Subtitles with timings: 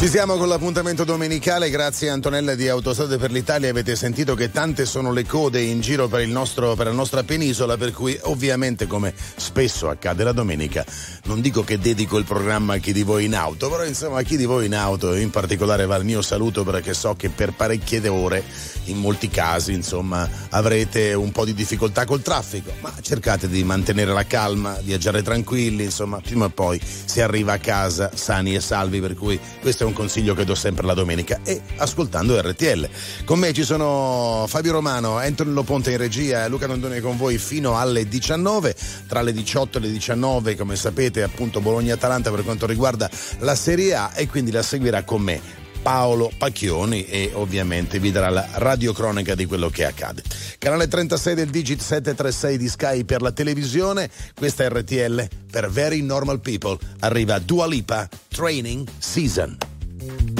[0.00, 3.68] Ci siamo con l'appuntamento domenicale, grazie Antonella di Autostrade per l'Italia.
[3.68, 7.76] Avete sentito che tante sono le code in giro per, nostro, per la nostra penisola,
[7.76, 10.86] per cui ovviamente, come spesso accade la domenica,
[11.24, 14.22] non dico che dedico il programma a chi di voi in auto, però insomma a
[14.22, 17.52] chi di voi in auto, in particolare va il mio saluto perché so che per
[17.52, 18.42] parecchie ore,
[18.84, 24.14] in molti casi, insomma, avrete un po' di difficoltà col traffico, ma cercate di mantenere
[24.14, 28.98] la calma, viaggiare tranquilli, insomma, prima o poi si arriva a casa sani e salvi,
[29.00, 32.88] per cui questo è un un consiglio che do sempre la domenica e ascoltando RTL.
[33.24, 37.76] Con me ci sono Fabio Romano, Antonio Ponte in regia Luca Dondone con voi fino
[37.76, 38.74] alle 19,
[39.06, 43.94] tra le 18 e le 19 come sapete appunto Bologna-Atalanta per quanto riguarda la Serie
[43.94, 45.40] A e quindi la seguirà con me
[45.82, 50.22] Paolo Pacchioni e ovviamente vi darà la radiocronica di quello che accade.
[50.58, 56.40] Canale 36 del Digit 736 di Sky per la televisione, questa RTL per Very Normal
[56.40, 56.78] People.
[57.00, 59.79] Arriva Dua Lipa Training Season.
[60.00, 60.39] RTL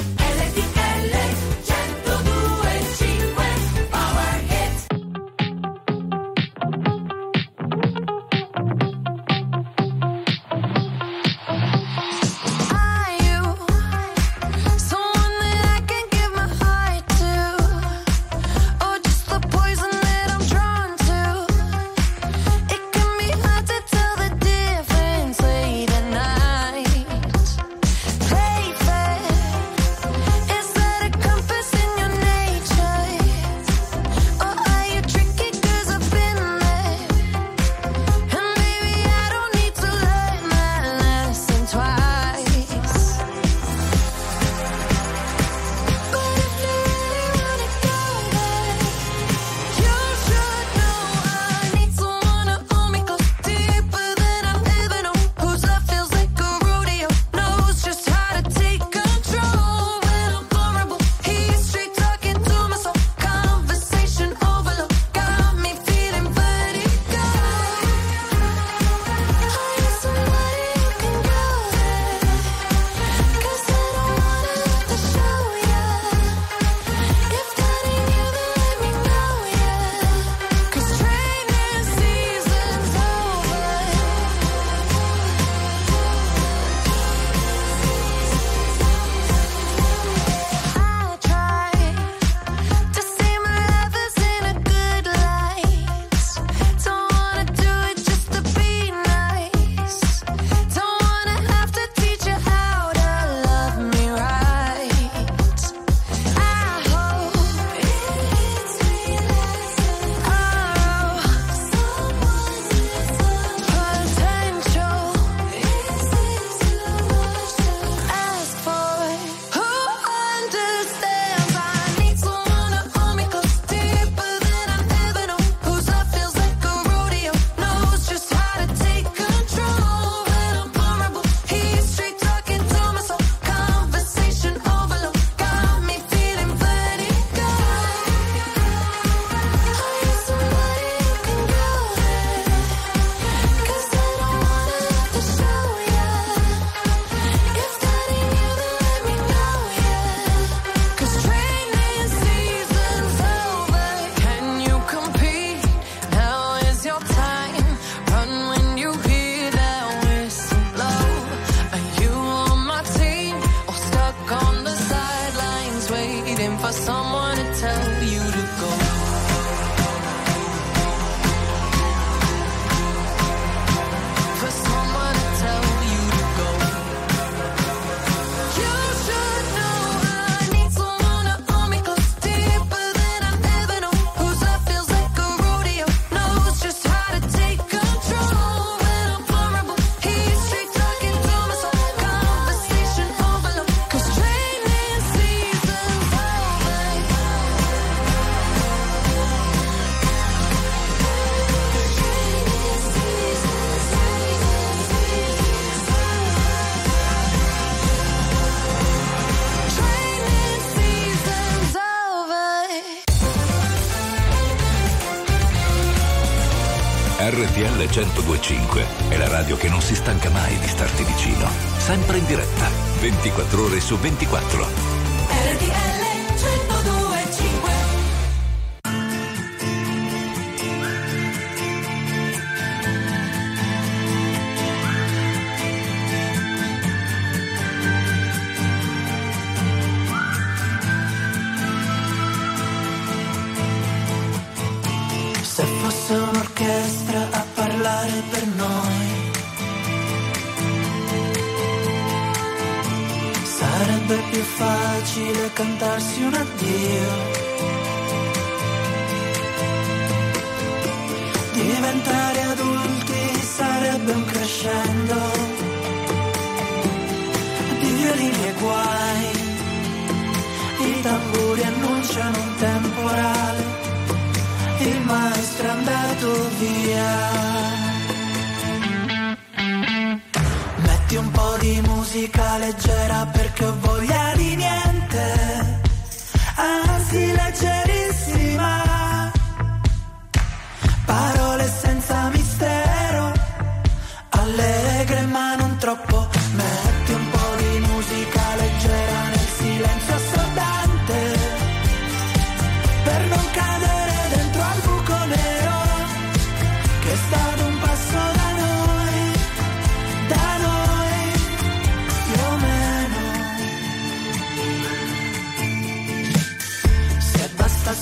[223.81, 224.70] su 24.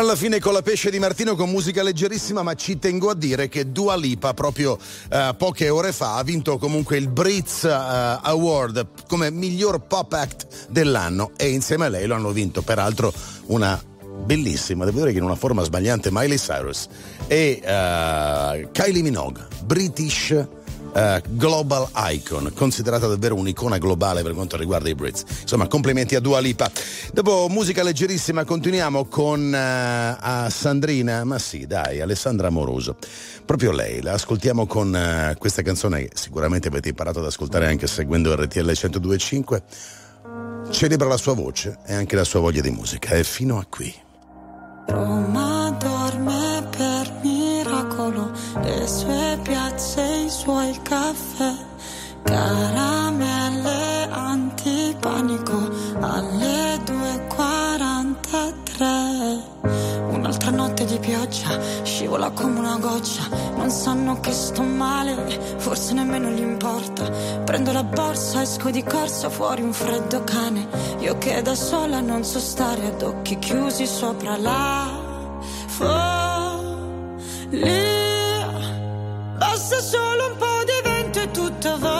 [0.00, 3.50] Alla fine con la pesce di Martino con musica leggerissima, ma ci tengo a dire
[3.50, 4.78] che Dua Lipa proprio
[5.10, 10.68] eh, poche ore fa ha vinto comunque il Brits eh, Award come miglior pop act
[10.70, 13.12] dell'anno e insieme a lei lo hanno vinto peraltro
[13.48, 13.78] una
[14.24, 16.88] bellissima, devo dire che in una forma sbagliante Miley Cyrus
[17.26, 20.34] e eh, Kylie Minogue, British
[20.94, 25.24] eh, Global Icon, considerata davvero un'icona globale per quanto riguarda i Brits.
[25.42, 26.70] Insomma, complimenti a Dua Lipa.
[27.12, 32.96] Dopo musica leggerissima continuiamo con a Sandrina, ma sì, dai, Alessandra Amoroso.
[33.44, 37.86] Proprio lei, la ascoltiamo con eh, questa canzone che sicuramente avete imparato ad ascoltare anche
[37.86, 39.62] seguendo RTL 1025.
[40.70, 43.10] Celebra la sua voce e anche la sua voglia di musica.
[43.10, 43.92] È fino a qui.
[44.86, 48.30] Roma dorme per miracolo,
[48.62, 51.52] le sue piazze, i suoi caffè,
[52.22, 55.68] caramelle antipanico
[55.98, 59.40] alle 2.43.
[60.10, 63.24] Un'altra notte di pioggia, scivola come una goccia,
[63.56, 65.16] non sanno che sto male,
[65.56, 67.10] forse nemmeno gli importa.
[67.44, 70.68] Prendo la borsa, esco di corsa, fuori un freddo cane,
[71.00, 74.86] io che da sola non so stare ad occhi chiusi sopra la
[75.66, 76.60] follia.
[79.70, 81.99] Basta solo un po' di vento e tutto vola.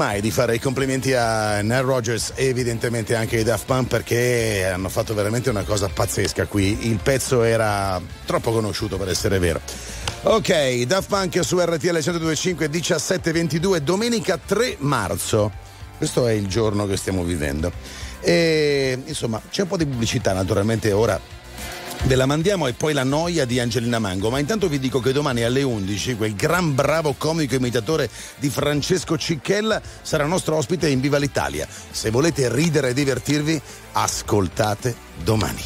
[0.00, 4.64] mai di fare i complimenti a Nile Rogers e evidentemente anche ai Daft Punk perché
[4.64, 6.88] hanno fatto veramente una cosa pazzesca qui.
[6.88, 9.60] Il pezzo era troppo conosciuto per essere vero.
[10.22, 15.52] Ok, Daft Punk su RTL 1025 1722, domenica 3 marzo.
[15.98, 17.70] Questo è il giorno che stiamo vivendo.
[18.22, 21.20] E insomma, c'è un po' di pubblicità naturalmente ora
[22.04, 25.12] Ve la mandiamo e poi la noia di Angelina Mango, ma intanto vi dico che
[25.12, 28.08] domani alle 11 quel gran bravo comico imitatore
[28.38, 31.68] di Francesco Cicchella sarà nostro ospite in Viva l'Italia.
[31.90, 33.60] Se volete ridere e divertirvi,
[33.92, 35.62] ascoltate domani.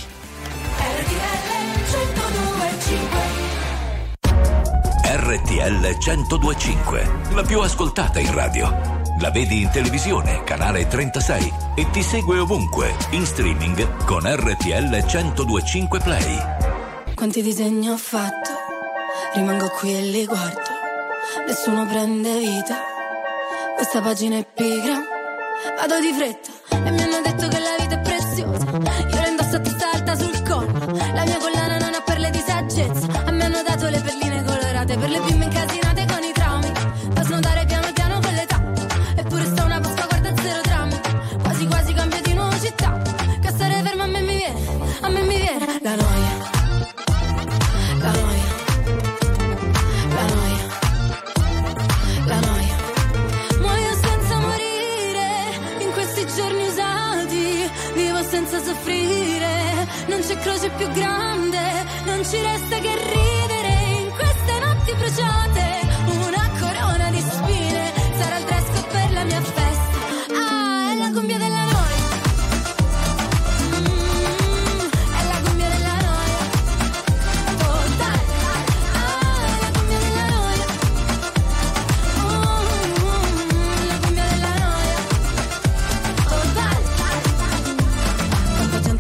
[5.06, 8.93] RTL 1025, la più ascoltata in radio.
[9.20, 16.00] La vedi in televisione, canale 36 e ti segue ovunque, in streaming con RTL 1025
[16.00, 16.38] Play.
[17.14, 18.50] Quanti disegni ho fatto,
[19.34, 20.60] rimango qui e li guardo,
[21.46, 22.76] nessuno prende vita,
[23.76, 25.00] questa pagina è pigra,
[25.76, 26.50] vado di fretta
[26.86, 27.63] e mi hanno detto che
[60.34, 61.58] c'è croce più grande,
[62.06, 63.23] non ci resta che ridere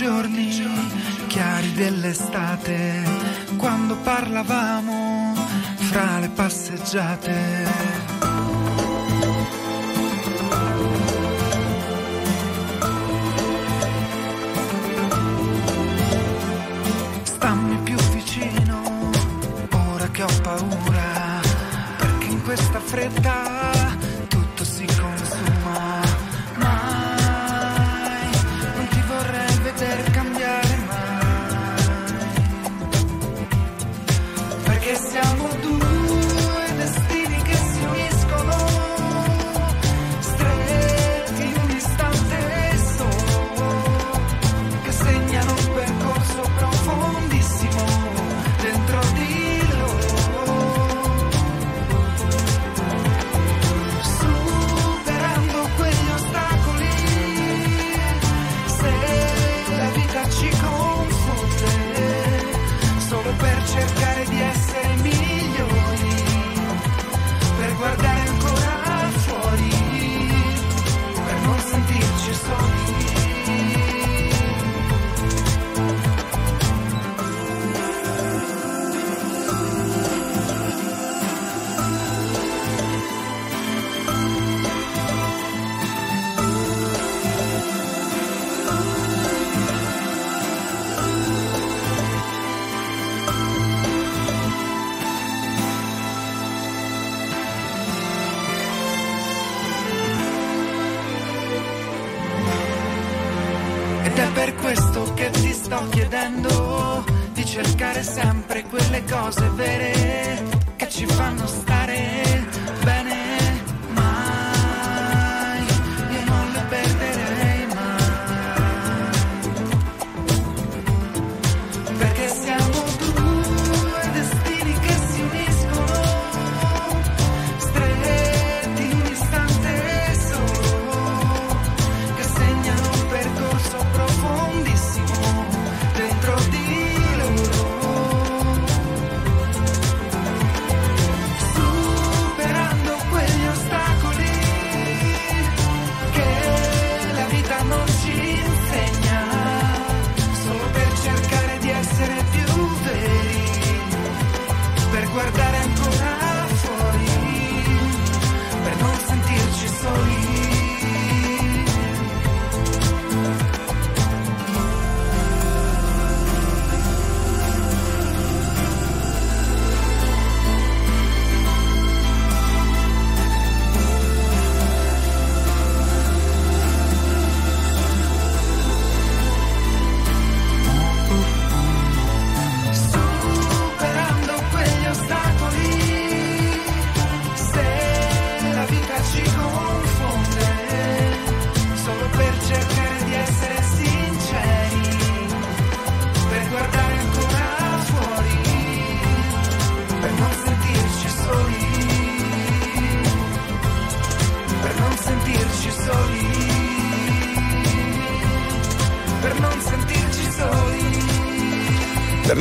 [0.00, 0.48] giorni
[1.26, 3.02] chiari dell'estate,
[3.58, 5.34] quando parlavamo
[5.76, 7.68] fra le passeggiate.
[17.22, 19.10] stammi più vicino
[19.92, 21.40] ora che ho paura
[21.98, 23.59] per questa fretta
[109.60, 109.89] volveré.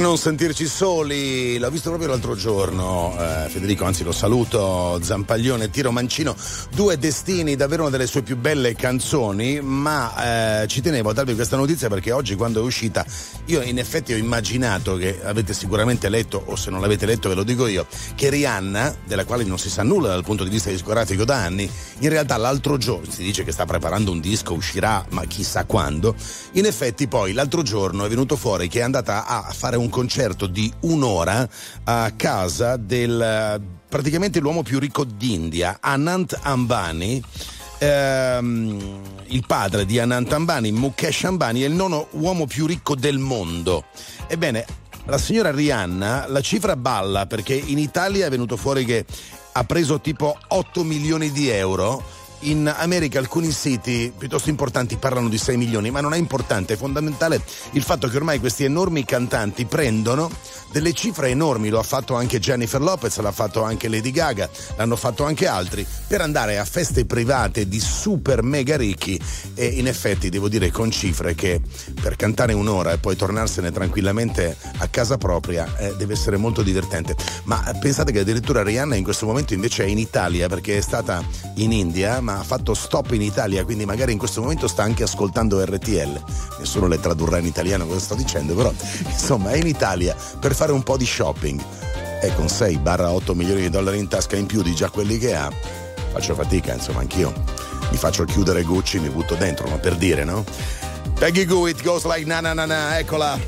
[0.09, 5.91] Non sentirci soli, l'ho visto proprio l'altro giorno, eh, Federico, anzi lo saluto, Zampaglione Tiro
[5.91, 6.35] Mancino,
[6.73, 11.35] due destini, davvero una delle sue più belle canzoni, ma eh, ci tenevo a darvi
[11.35, 13.05] questa notizia perché oggi quando è uscita
[13.49, 17.35] io in effetti ho immaginato che avete sicuramente letto, o se non l'avete letto ve
[17.35, 20.69] lo dico io, che Rihanna, della quale non si sa nulla dal punto di vista
[20.69, 25.03] discografico da anni, in realtà l'altro giorno, si dice che sta preparando un disco, uscirà
[25.09, 26.15] ma chissà quando,
[26.53, 30.45] in effetti poi l'altro giorno è venuto fuori che è andata a fare un concerto
[30.45, 31.49] di un'ora
[31.85, 37.23] a casa del praticamente l'uomo più ricco d'India, Anant Ambani.
[37.79, 43.19] Ehm, il padre di Anant Ambani, Mukesh Ambani, è il nono uomo più ricco del
[43.19, 43.85] mondo.
[44.27, 44.65] Ebbene,
[45.05, 49.05] la signora Rihanna, la cifra balla perché in Italia è venuto fuori che
[49.53, 52.17] ha preso tipo 8 milioni di euro.
[52.43, 56.77] In America alcuni siti piuttosto importanti parlano di 6 milioni, ma non è importante, è
[56.77, 60.29] fondamentale il fatto che ormai questi enormi cantanti prendono
[60.71, 64.95] delle cifre enormi, lo ha fatto anche Jennifer Lopez, l'ha fatto anche Lady Gaga, l'hanno
[64.95, 69.19] fatto anche altri, per andare a feste private di super mega ricchi
[69.55, 71.61] e in effetti devo dire con cifre che
[72.01, 77.15] per cantare un'ora e poi tornarsene tranquillamente a casa propria eh, deve essere molto divertente.
[77.43, 81.23] Ma pensate che addirittura Rihanna in questo momento invece è in Italia perché è stata
[81.55, 85.03] in India ma ha fatto stop in Italia, quindi magari in questo momento sta anche
[85.03, 86.23] ascoltando RTL.
[86.59, 88.71] Nessuno le tradurrà in italiano cosa sto dicendo, però
[89.09, 91.57] insomma è in Italia per fare un po' di shopping.
[92.21, 95.49] E con 6-8 milioni di dollari in tasca in più di già quelli che ha,
[96.11, 97.33] faccio fatica, insomma, anch'io
[97.89, 100.43] mi faccio chiudere Gucci, mi butto dentro, ma per dire, no?
[101.17, 103.39] Peggy Goo, it goes like na na na na, eccola.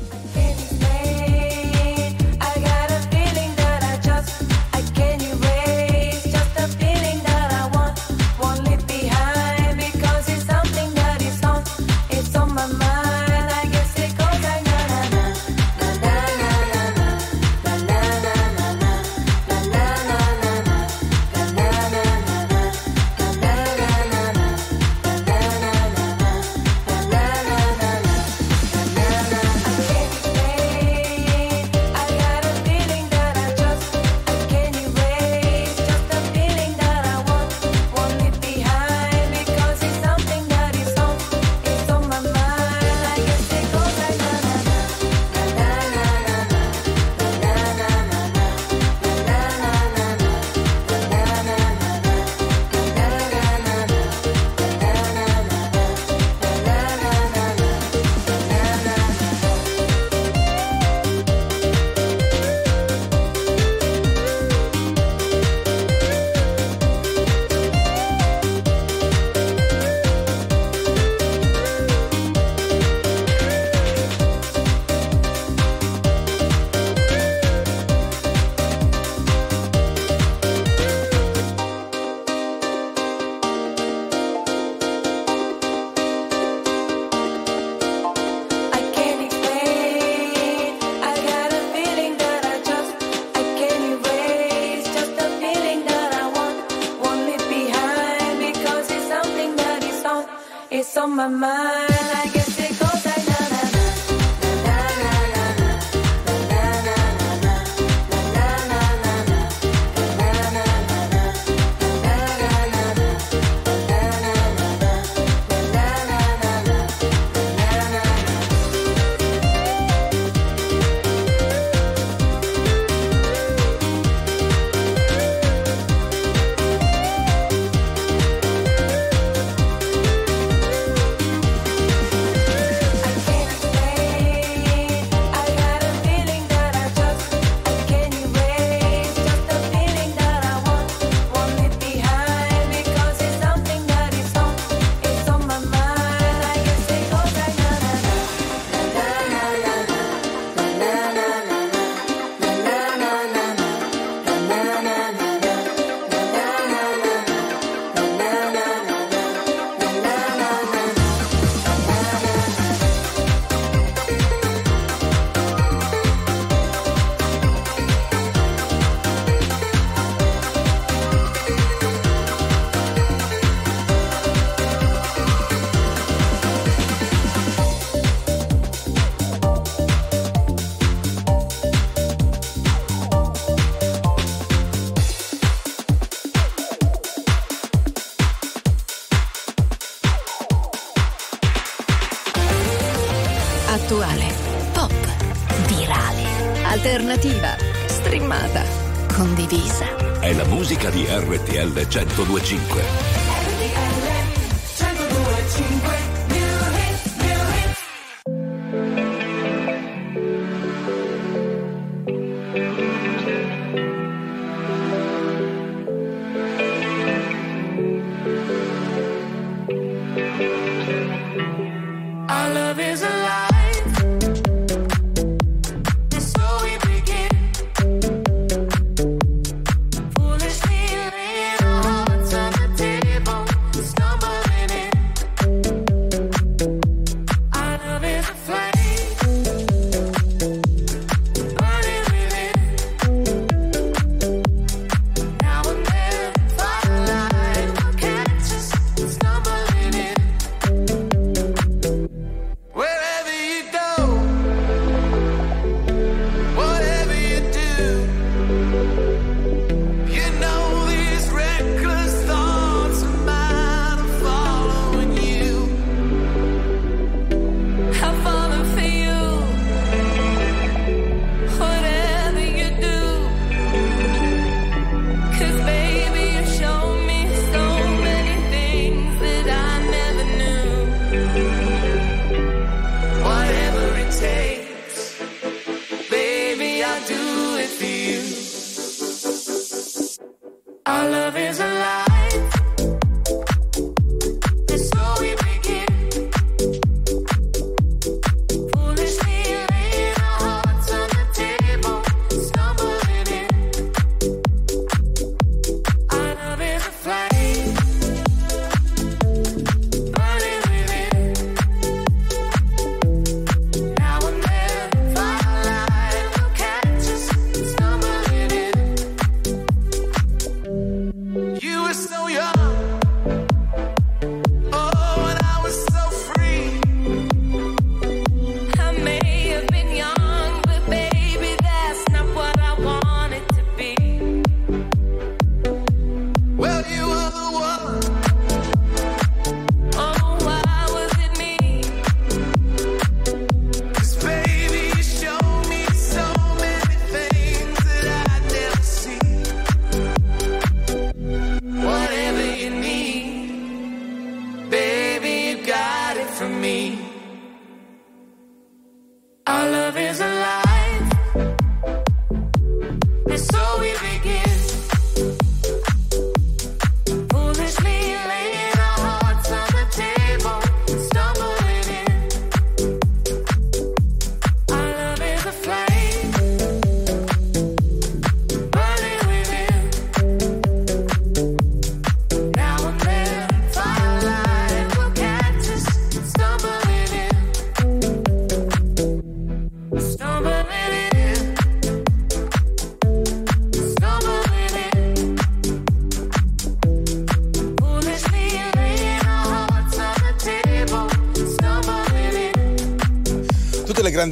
[201.62, 203.01] RTL 1025.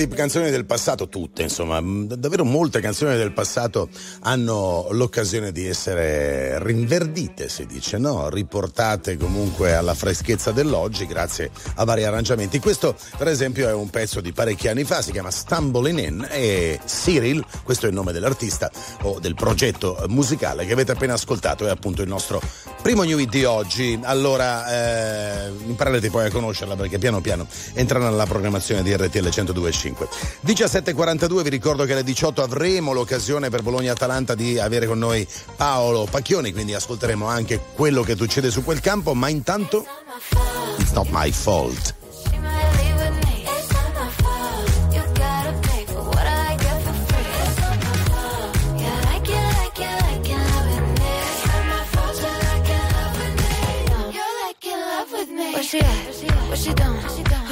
[0.00, 3.88] Grandi canzoni del passato, tutte insomma, davvero molte canzoni del passato
[4.20, 8.28] hanno l'occasione di essere rinverdite, si dice, no?
[8.28, 12.58] Riportate comunque alla freschezza dell'oggi grazie a vari arrangiamenti.
[12.60, 16.80] Questo per esempio è un pezzo di parecchi anni fa, si chiama Stumbling In e
[16.86, 18.70] Cyril, questo è il nome dell'artista
[19.02, 22.40] o del progetto musicale che avete appena ascoltato, è appunto il nostro
[22.82, 23.98] primo new hit di oggi.
[24.02, 29.89] Allora eh, imparerete poi a conoscerla perché piano piano entra nella programmazione di RTL 1025.
[29.92, 35.26] 17.42 vi ricordo che alle 18 avremo l'occasione per Bologna-Atalanta di avere con noi
[35.56, 39.86] Paolo Pacchioni, quindi ascolteremo anche quello che succede su quel campo, ma intanto
[40.78, 41.94] It's not my fault.
[55.70, 56.48] She at?
[56.48, 56.99] What she doing?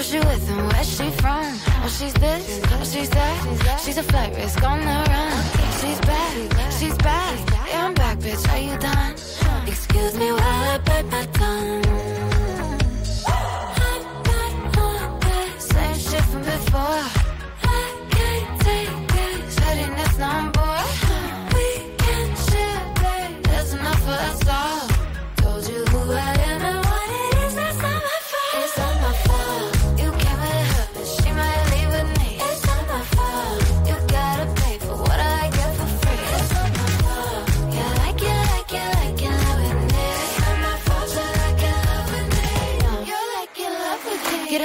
[0.09, 1.45] She with and where she from?
[1.85, 3.81] Oh, she's this, oh, she's that.
[3.85, 5.45] She's a flight risk on the run.
[5.81, 7.39] She's back, she's back.
[7.69, 8.49] Yeah, I'm back, bitch.
[8.51, 9.13] Are you done?
[9.67, 11.85] Excuse me while I bite my tongue.
[15.59, 17.05] Same shit from before.
[17.65, 19.51] I can't take it.
[19.53, 20.75] Setting this number.
[21.53, 21.67] We
[21.99, 23.45] can share, babe.
[23.45, 24.89] There's enough for us all.
[25.37, 26.38] Told you who I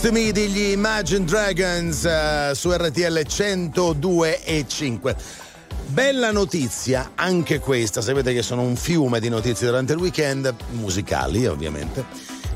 [0.00, 5.16] Next to Me degli Imagine Dragons eh, su RTL 102 e 5.
[5.88, 11.46] Bella notizia, anche questa, sapete che sono un fiume di notizie durante il weekend, musicali
[11.46, 12.02] ovviamente,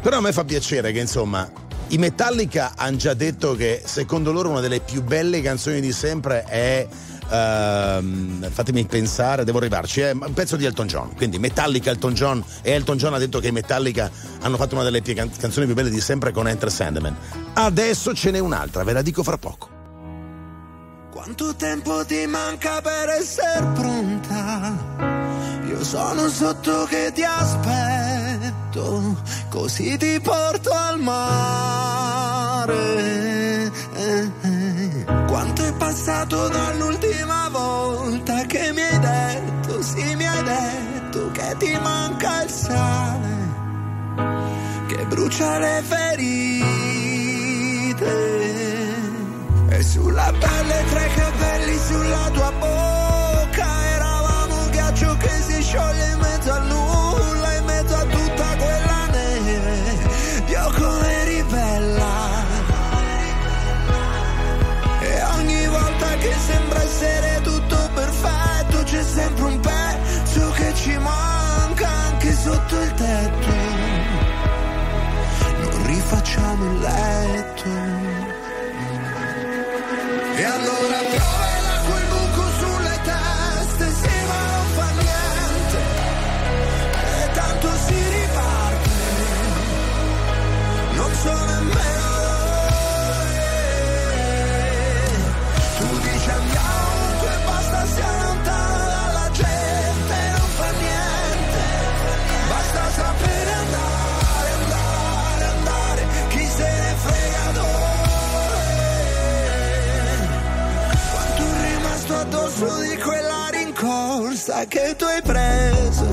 [0.01, 1.47] però a me fa piacere che insomma
[1.89, 6.45] i Metallica hanno già detto che secondo loro una delle più belle canzoni di sempre
[6.45, 6.89] è...
[7.35, 10.01] ehm, fatemi pensare, devo arrivarci.
[10.01, 11.15] È un pezzo di Elton John.
[11.15, 12.45] Quindi Metallica, Elton John.
[12.63, 14.11] E Elton John ha detto che i Metallica
[14.41, 17.17] hanno fatto una delle can- canzoni più belle di sempre con Enter Sandman.
[17.55, 19.73] Adesso ce n'è un'altra, ve la dico fra poco.
[21.11, 25.23] Quanto tempo ti manca per essere pronta?
[25.67, 29.17] Io sono sotto che ti aspetto,
[29.49, 32.15] così ti porto al mare.
[35.95, 42.51] Passato dall'ultima volta che mi hai detto, sì mi hai detto che ti manca il
[42.51, 43.37] sale,
[44.89, 46.13] che brucia le ferite.
[49.69, 52.94] E sulla pelle tra i capelli, sulla tua bocca
[112.55, 116.13] addosso di quella rincorsa che tu hai preso,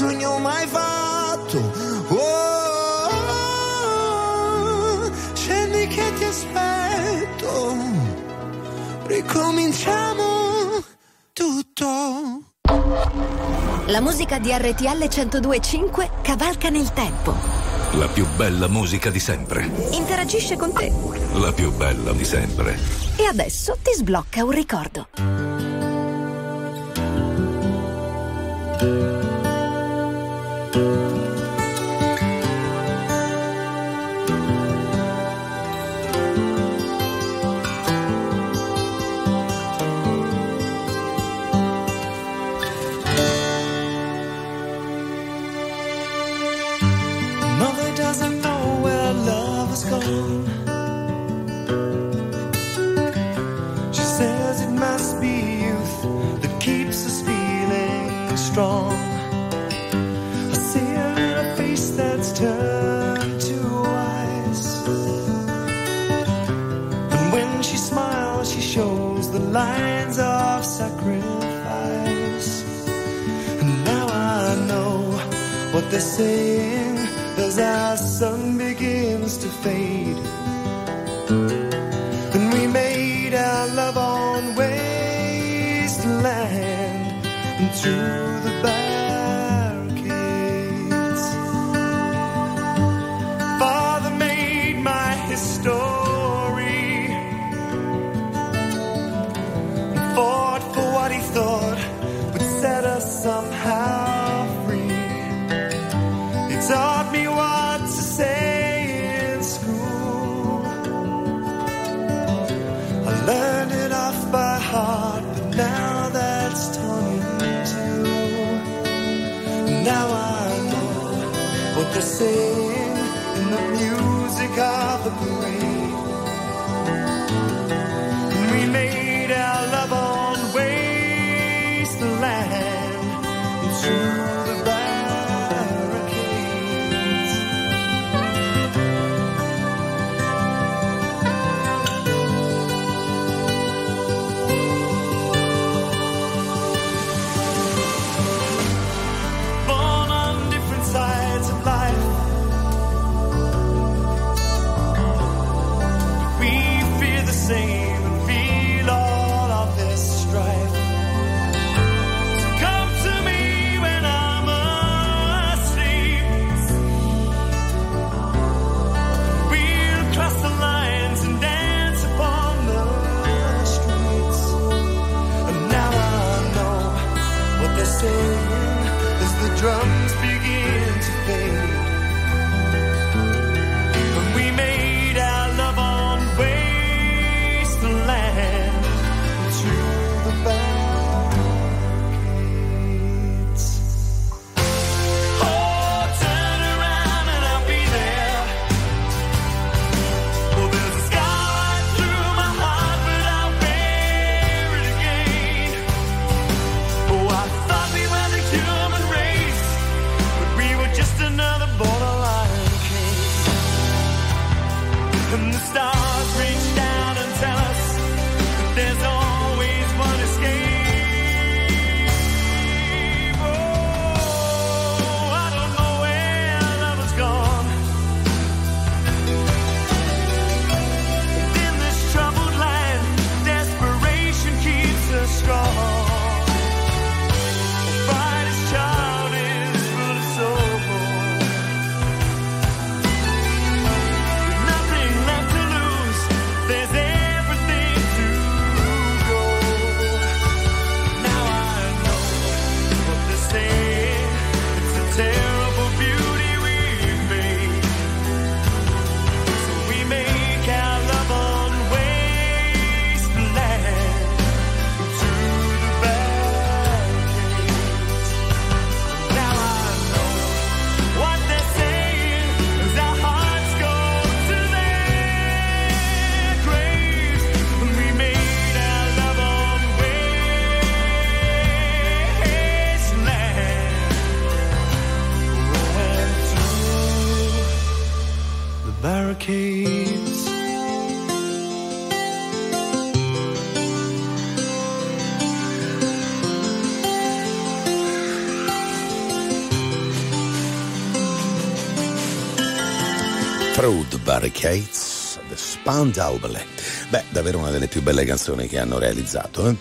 [0.00, 1.58] sogno mai fatto.
[2.08, 3.10] Oh,
[5.34, 7.76] scendi che ti aspetto,
[9.04, 10.82] ricominciamo
[11.34, 11.84] tutto.
[13.88, 17.34] La musica di RTL 1025 cavalca nel tempo.
[17.92, 19.70] La più bella musica di sempre.
[19.90, 20.90] Interagisce con te.
[21.34, 22.78] La più bella di sempre.
[23.16, 25.49] E adesso ti sblocca un ricordo.
[179.40, 181.89] The drums begin to fade.
[304.50, 306.66] The Barricades, The Spandau Ballet.
[307.08, 309.68] Beh, davvero una delle più belle canzoni che hanno realizzato.
[309.68, 309.76] eh.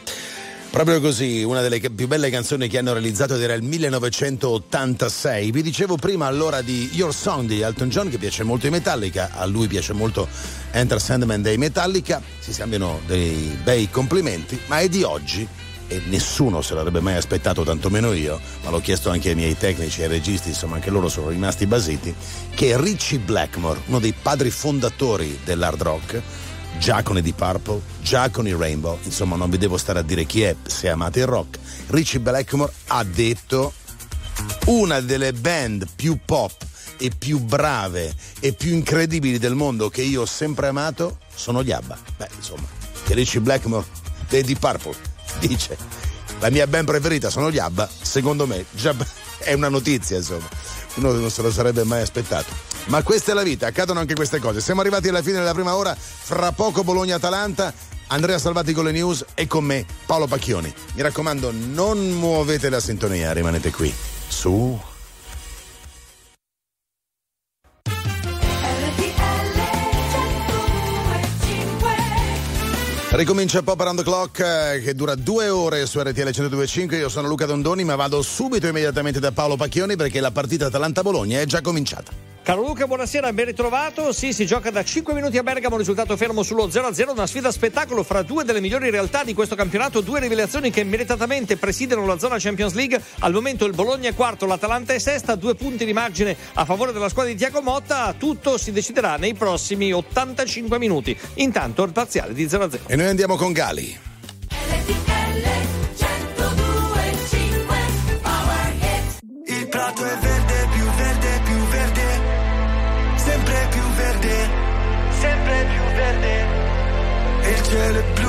[0.70, 5.52] Proprio così, una delle più belle canzoni che hanno realizzato ed era il 1986.
[5.52, 9.32] Vi dicevo prima allora di Your Song di Elton John che piace molto ai Metallica,
[9.34, 10.28] a lui piace molto
[10.72, 15.48] Enter Sandman dei Metallica, si scambiano dei bei complimenti, ma è di oggi
[15.90, 20.02] e nessuno se l'avrebbe mai aspettato, tantomeno io, ma l'ho chiesto anche ai miei tecnici
[20.02, 22.14] e ai registi, insomma anche loro sono rimasti basiti,
[22.54, 26.22] che Richie Blackmore, uno dei padri fondatori dell'hard rock,
[26.78, 30.04] già con i Deep Purple, già con i Rainbow, insomma non vi devo stare a
[30.04, 33.74] dire chi è se amate il rock, Richie Blackmore ha detto
[34.68, 36.68] una delle band più pop
[36.98, 41.72] e più brave e più incredibili del mondo che io ho sempre amato sono gli
[41.72, 41.98] ABBA.
[42.18, 42.68] Beh, insomma,
[43.06, 43.86] che Richie Blackmore
[44.28, 45.09] dei Deep Purple
[45.40, 45.78] dice
[46.40, 48.96] la mia band preferita sono gli ABBA, secondo me già
[49.40, 50.48] è una notizia, insomma.
[50.96, 52.52] Uno non se lo sarebbe mai aspettato.
[52.86, 54.62] Ma questa è la vita, accadono anche queste cose.
[54.62, 57.74] Siamo arrivati alla fine della prima ora, fra poco Bologna-Atalanta
[58.08, 60.74] Andrea Salvati con le news e con me Paolo Pacchioni.
[60.94, 63.94] Mi raccomando, non muovete la sintonia, rimanete qui.
[64.28, 64.80] Su
[73.20, 76.96] Ricomincia Pop Around the Clock eh, che dura due ore su RTL 102.5.
[76.96, 81.42] Io sono Luca Dondoni, ma vado subito immediatamente da Paolo Pacchioni perché la partita Atalanta-Bologna
[81.42, 82.14] è già cominciata.
[82.50, 84.12] Caro Luca, buonasera, ben ritrovato.
[84.12, 88.02] Sì, si gioca da 5 minuti a Bergamo, risultato fermo sullo 0-0, una sfida spettacolo
[88.02, 92.38] fra due delle migliori realtà di questo campionato, due rivelazioni che meritatamente presidiano la zona
[92.39, 93.00] Champions League.
[93.20, 96.91] Al momento il Bologna è quarto, l'Atalanta è sesta, due punti di margine a favore
[96.91, 98.16] della squadra di Tiago Motta.
[98.18, 101.16] Tutto si deciderà nei prossimi 85 minuti.
[101.36, 102.88] Intanto il parziale di 0-0.
[102.88, 103.95] E noi andiamo con Gali.
[104.88, 105.79] Il
[117.72, 118.29] E il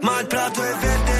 [0.00, 1.19] Ma il prato è verde,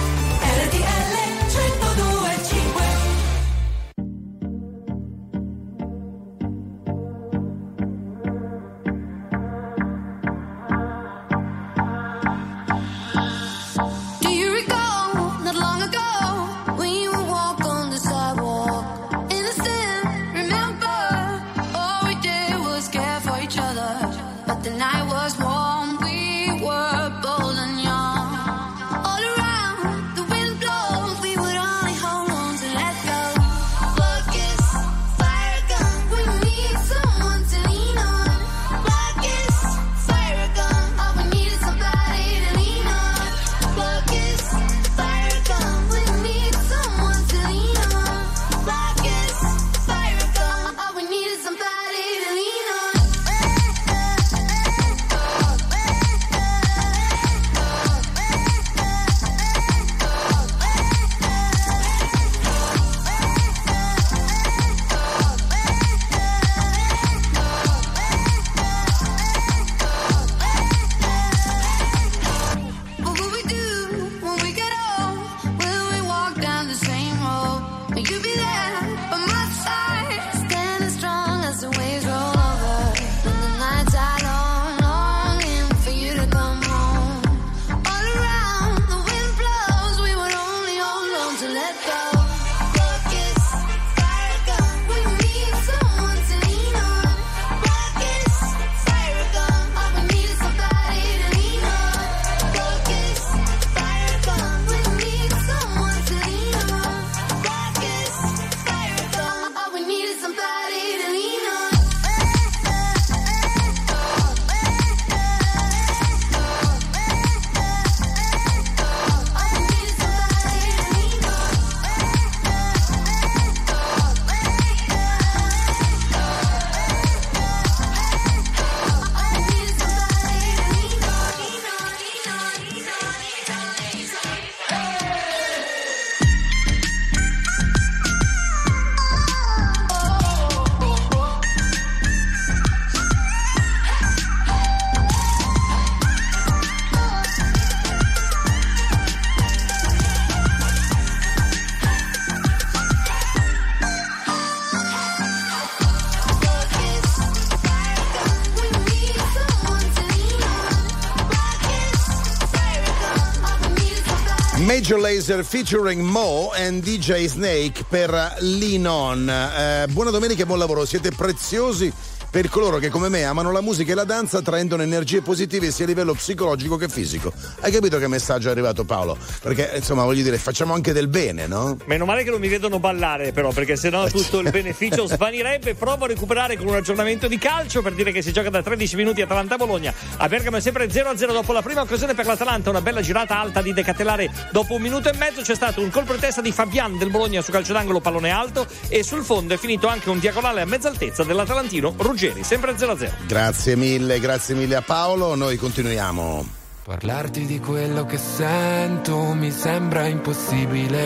[165.21, 169.29] Laser featuring Mo and DJ Snake per Linon.
[169.29, 171.93] Eh, buona domenica e buon lavoro, siete preziosi
[172.31, 175.83] per coloro che come me amano la musica e la danza traendono energie positive sia
[175.83, 177.33] a livello psicologico che fisico.
[177.59, 179.17] Hai capito che messaggio è arrivato Paolo?
[179.41, 181.77] Perché insomma voglio dire facciamo anche del bene, no?
[181.85, 185.75] Meno male che non mi vedono ballare, però, perché sennò tutto il beneficio svanirebbe.
[185.75, 188.95] Provo a recuperare con un aggiornamento di calcio per dire che si gioca da 13
[188.95, 189.93] minuti Atalanta-Bologna.
[190.15, 192.69] A Bergamo è sempre 0-0 dopo la prima occasione per l'Atalanta.
[192.69, 194.31] Una bella girata alta di Decatelare.
[194.53, 197.41] Dopo un minuto e mezzo c'è stato un colpo di testa di Fabian del Bologna
[197.41, 198.65] su calcio d'angolo, pallone alto.
[198.87, 201.91] E sul fondo è finito anche un diagonale a mezza altezza dell'Atalantino
[202.21, 202.43] Ruggeri.
[202.43, 203.25] Sempre 0-0.
[203.25, 205.33] Grazie mille, grazie mille a Paolo.
[205.33, 206.59] Noi continuiamo.
[206.83, 210.99] Parlarti di quello che sento mi sembra impossibile,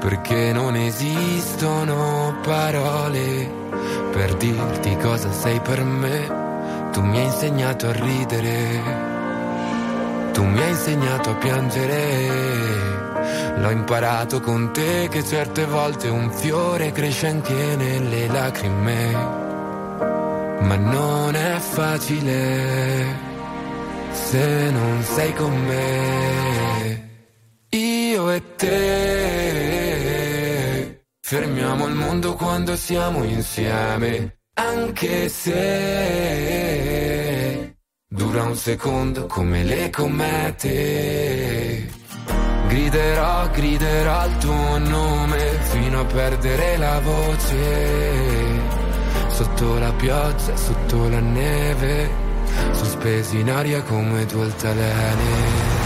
[0.00, 3.50] perché non esistono parole
[4.12, 6.44] per dirti cosa sei per me.
[6.92, 8.82] Tu mi hai insegnato a ridere,
[10.32, 12.85] tu mi hai insegnato a piangere.
[13.58, 19.12] L'ho imparato con te che certe volte un fiore cresce anche nelle lacrime.
[20.60, 23.34] Ma non è facile
[24.12, 27.04] se non sei con me.
[27.70, 29.86] Io e te
[31.20, 35.56] fermiamo il mondo quando siamo insieme, anche se
[38.08, 40.76] dura un secondo come le comete.
[42.68, 48.60] Griderò, griderò il tuo nome fino a perdere la voce.
[49.28, 52.10] Sotto la pioggia, sotto la neve,
[52.72, 55.85] sospesi in aria come due altalene.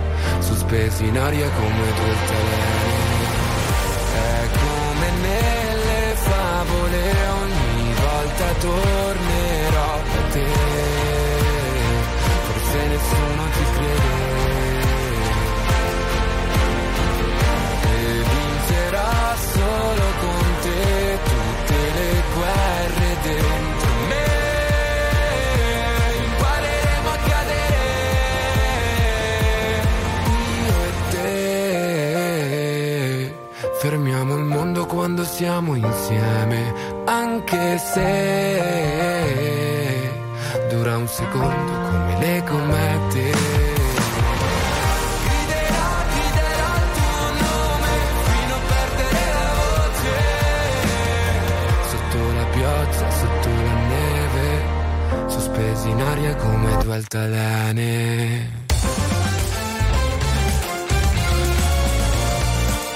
[0.51, 2.89] sospesi in aria come due altalene.
[4.13, 7.01] È come nelle favole,
[7.41, 10.45] ogni volta tornerò da te.
[12.47, 14.50] Forse nessuno ci crede.
[33.81, 36.71] Fermiamo il mondo quando siamo insieme,
[37.05, 38.61] anche se
[40.69, 43.31] dura un secondo come le comete.
[45.23, 47.93] Griderò, griderò il tuo nome
[48.29, 50.13] fino a perdere la voce.
[51.89, 54.45] Sotto la pioggia, sotto la neve,
[55.25, 58.60] sospesi in aria come due altalene.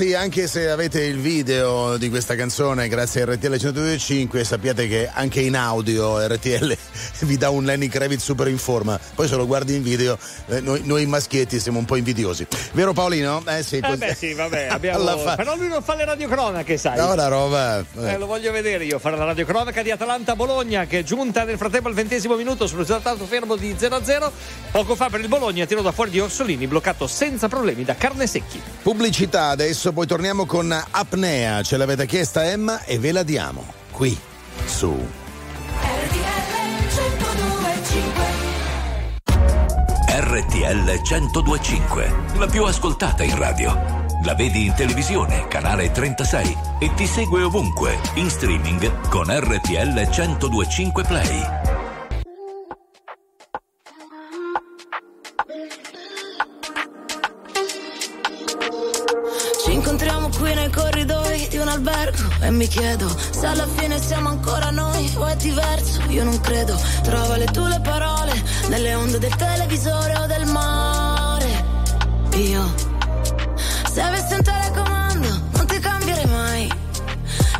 [0.00, 5.10] Sì, anche se avete il video di questa canzone grazie a RTL 125 sappiate che
[5.12, 6.74] anche in audio RTL
[7.26, 8.98] vi dà un Lenny Kravitz super in forma.
[9.14, 12.46] Poi se lo guardi in video eh, noi, noi maschietti siamo un po' invidiosi.
[12.72, 13.42] Vero Paolino?
[13.46, 13.96] Eh sì, Eh così.
[13.96, 15.16] beh sì, vabbè, abbiamo...
[15.18, 16.96] Fa- però lui non fa le radiocronache, sai.
[16.96, 17.84] No, la roba.
[18.04, 21.88] Eh, lo voglio vedere io fare la radiocronaca di Atalanta-Bologna che è giunta nel frattempo
[21.88, 24.30] al ventesimo minuto sul risultato fermo di 0-0.
[24.70, 28.26] Poco fa per il Bologna tiro da fuori di Orsolini bloccato senza problemi da Carne
[28.26, 28.60] Secchi.
[28.82, 31.62] Pubblicità, adesso poi torniamo con Apnea.
[31.62, 34.16] Ce l'avete chiesta Emma e ve la diamo qui
[34.66, 34.96] su
[40.32, 43.74] RTL 1025, la più ascoltata in radio.
[44.22, 51.02] La vedi in televisione, canale 36 e ti segue ovunque, in streaming con RTL 1025
[51.02, 51.42] Play.
[59.64, 64.28] Ci incontriamo qui nei corridoi di un albergo e mi chiedo se alla fine siamo
[64.28, 66.02] ancora noi o è diverso.
[66.08, 66.78] Io non credo.
[67.02, 68.10] Trova le tue le parole
[68.70, 71.64] nelle onde del televisore o del mare.
[72.36, 72.74] Io,
[73.92, 76.72] se avessi un telecomando, non ti cambierei mai.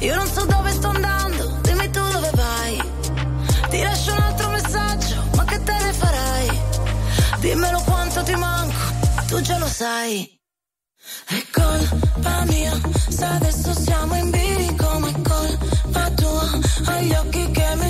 [0.00, 2.82] Io non so dove sto andando, dimmi tu dove vai.
[3.70, 6.60] Ti lascio un altro messaggio, ma che te ne farai?
[7.40, 8.82] Dimmelo quanto ti manco,
[9.26, 10.38] tu già lo sai.
[11.26, 12.72] È colpa mia,
[13.08, 16.48] se adesso siamo in bilico, ma è colpa tua.
[16.84, 17.89] Hai gli occhi che mi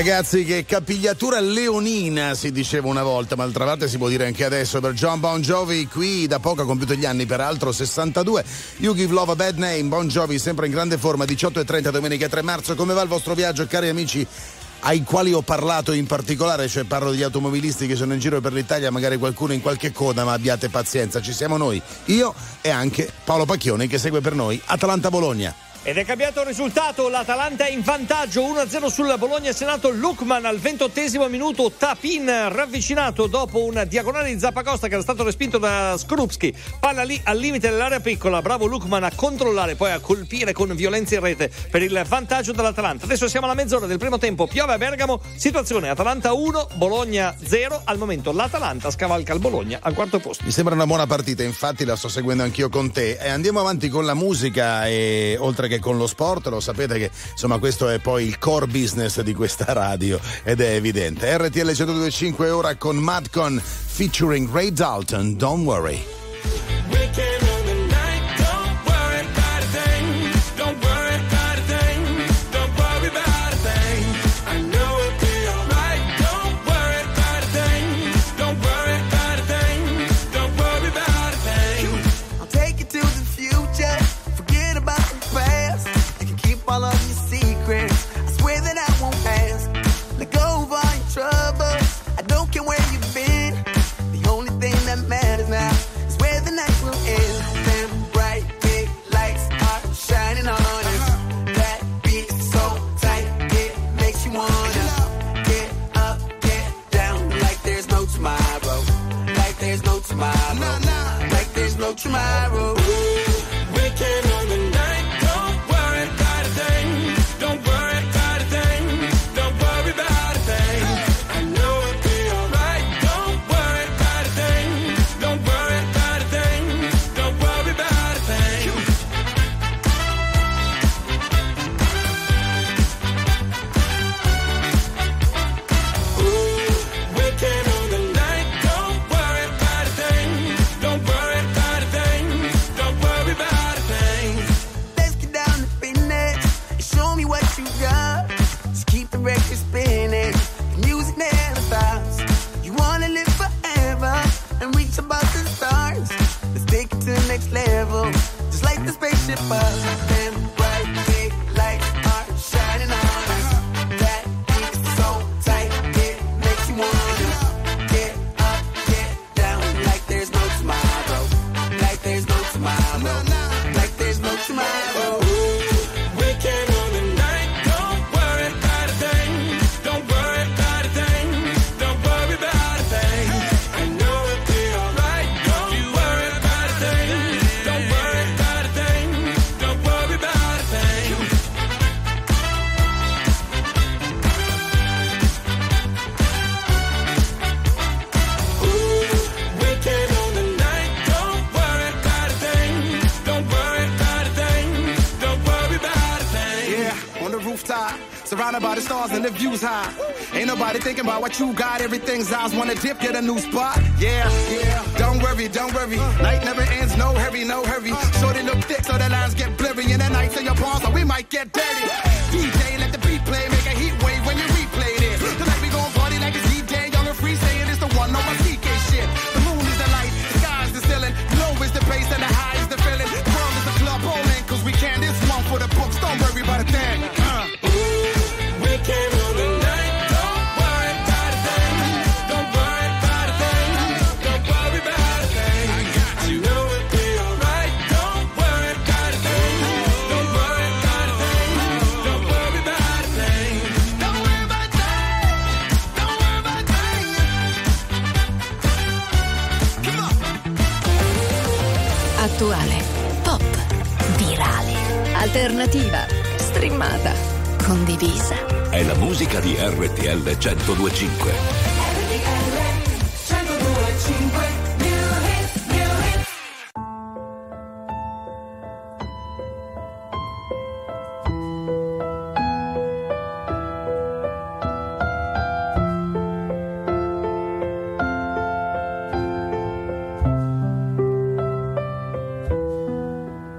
[0.00, 4.46] Ragazzi, che capigliatura leonina si diceva una volta, ma d'altra parte si può dire anche
[4.46, 8.42] adesso per John Bon Jovi, qui da poco ha compiuto gli anni, peraltro 62.
[8.78, 11.90] You give love a bad name, Bon Jovi sempre in grande forma, 18 e 30
[11.90, 12.74] domenica 3 marzo.
[12.76, 14.26] Come va il vostro viaggio, cari amici?
[14.82, 18.54] ai quali ho parlato in particolare, cioè parlo degli automobilisti che sono in giro per
[18.54, 23.12] l'Italia, magari qualcuno in qualche coda, ma abbiate pazienza, ci siamo noi, io e anche
[23.22, 25.54] Paolo Pacchioni che segue per noi Atalanta-Bologna.
[25.82, 28.42] Ed è cambiato il risultato, l'Atalanta è in vantaggio.
[28.42, 29.50] 1-0 sul Bologna.
[29.52, 35.24] Senato Lukman al 28 minuto, Tapin ravvicinato dopo un diagonale di Zappacosta che era stato
[35.24, 40.00] respinto da Skrupski, palla lì al limite dell'area piccola, bravo Lukman a controllare, poi a
[40.00, 43.06] colpire con violenza in rete per il vantaggio dell'Atalanta.
[43.06, 47.80] Adesso siamo alla mezz'ora del primo tempo, piove a Bergamo, situazione Atalanta 1, Bologna 0,
[47.84, 50.44] al momento l'Atalanta scavalca il Bologna al quarto posto.
[50.44, 53.16] Mi sembra una buona partita, infatti la sto seguendo anch'io con te.
[53.20, 57.10] E andiamo avanti con la musica e oltre che con lo sport, lo sapete che
[57.30, 61.36] insomma questo è poi il core business di questa radio ed è evidente.
[61.38, 66.19] RTL 1025 ora con Madcon featuring Ray Dalton, Don't Worry.
[209.32, 209.92] The views high.
[210.34, 211.80] Ain't nobody thinking about what you got.
[211.80, 213.78] Everything's eyes wanna dip, get a new spot.
[213.98, 214.84] Yeah, yeah.
[214.98, 215.96] Don't worry, don't worry.
[216.22, 217.92] Night never ends, no hurry, no hurry.
[218.20, 219.92] Shorty look thick, so the lines get blurry.
[219.92, 221.86] And the nights in your palms, so we might get dirty.
[222.32, 223.48] DJ, let the beat play,
[269.30, 271.32] musica di RTL 1025.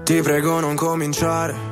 [0.04, 1.71] Ti prego non cominciare,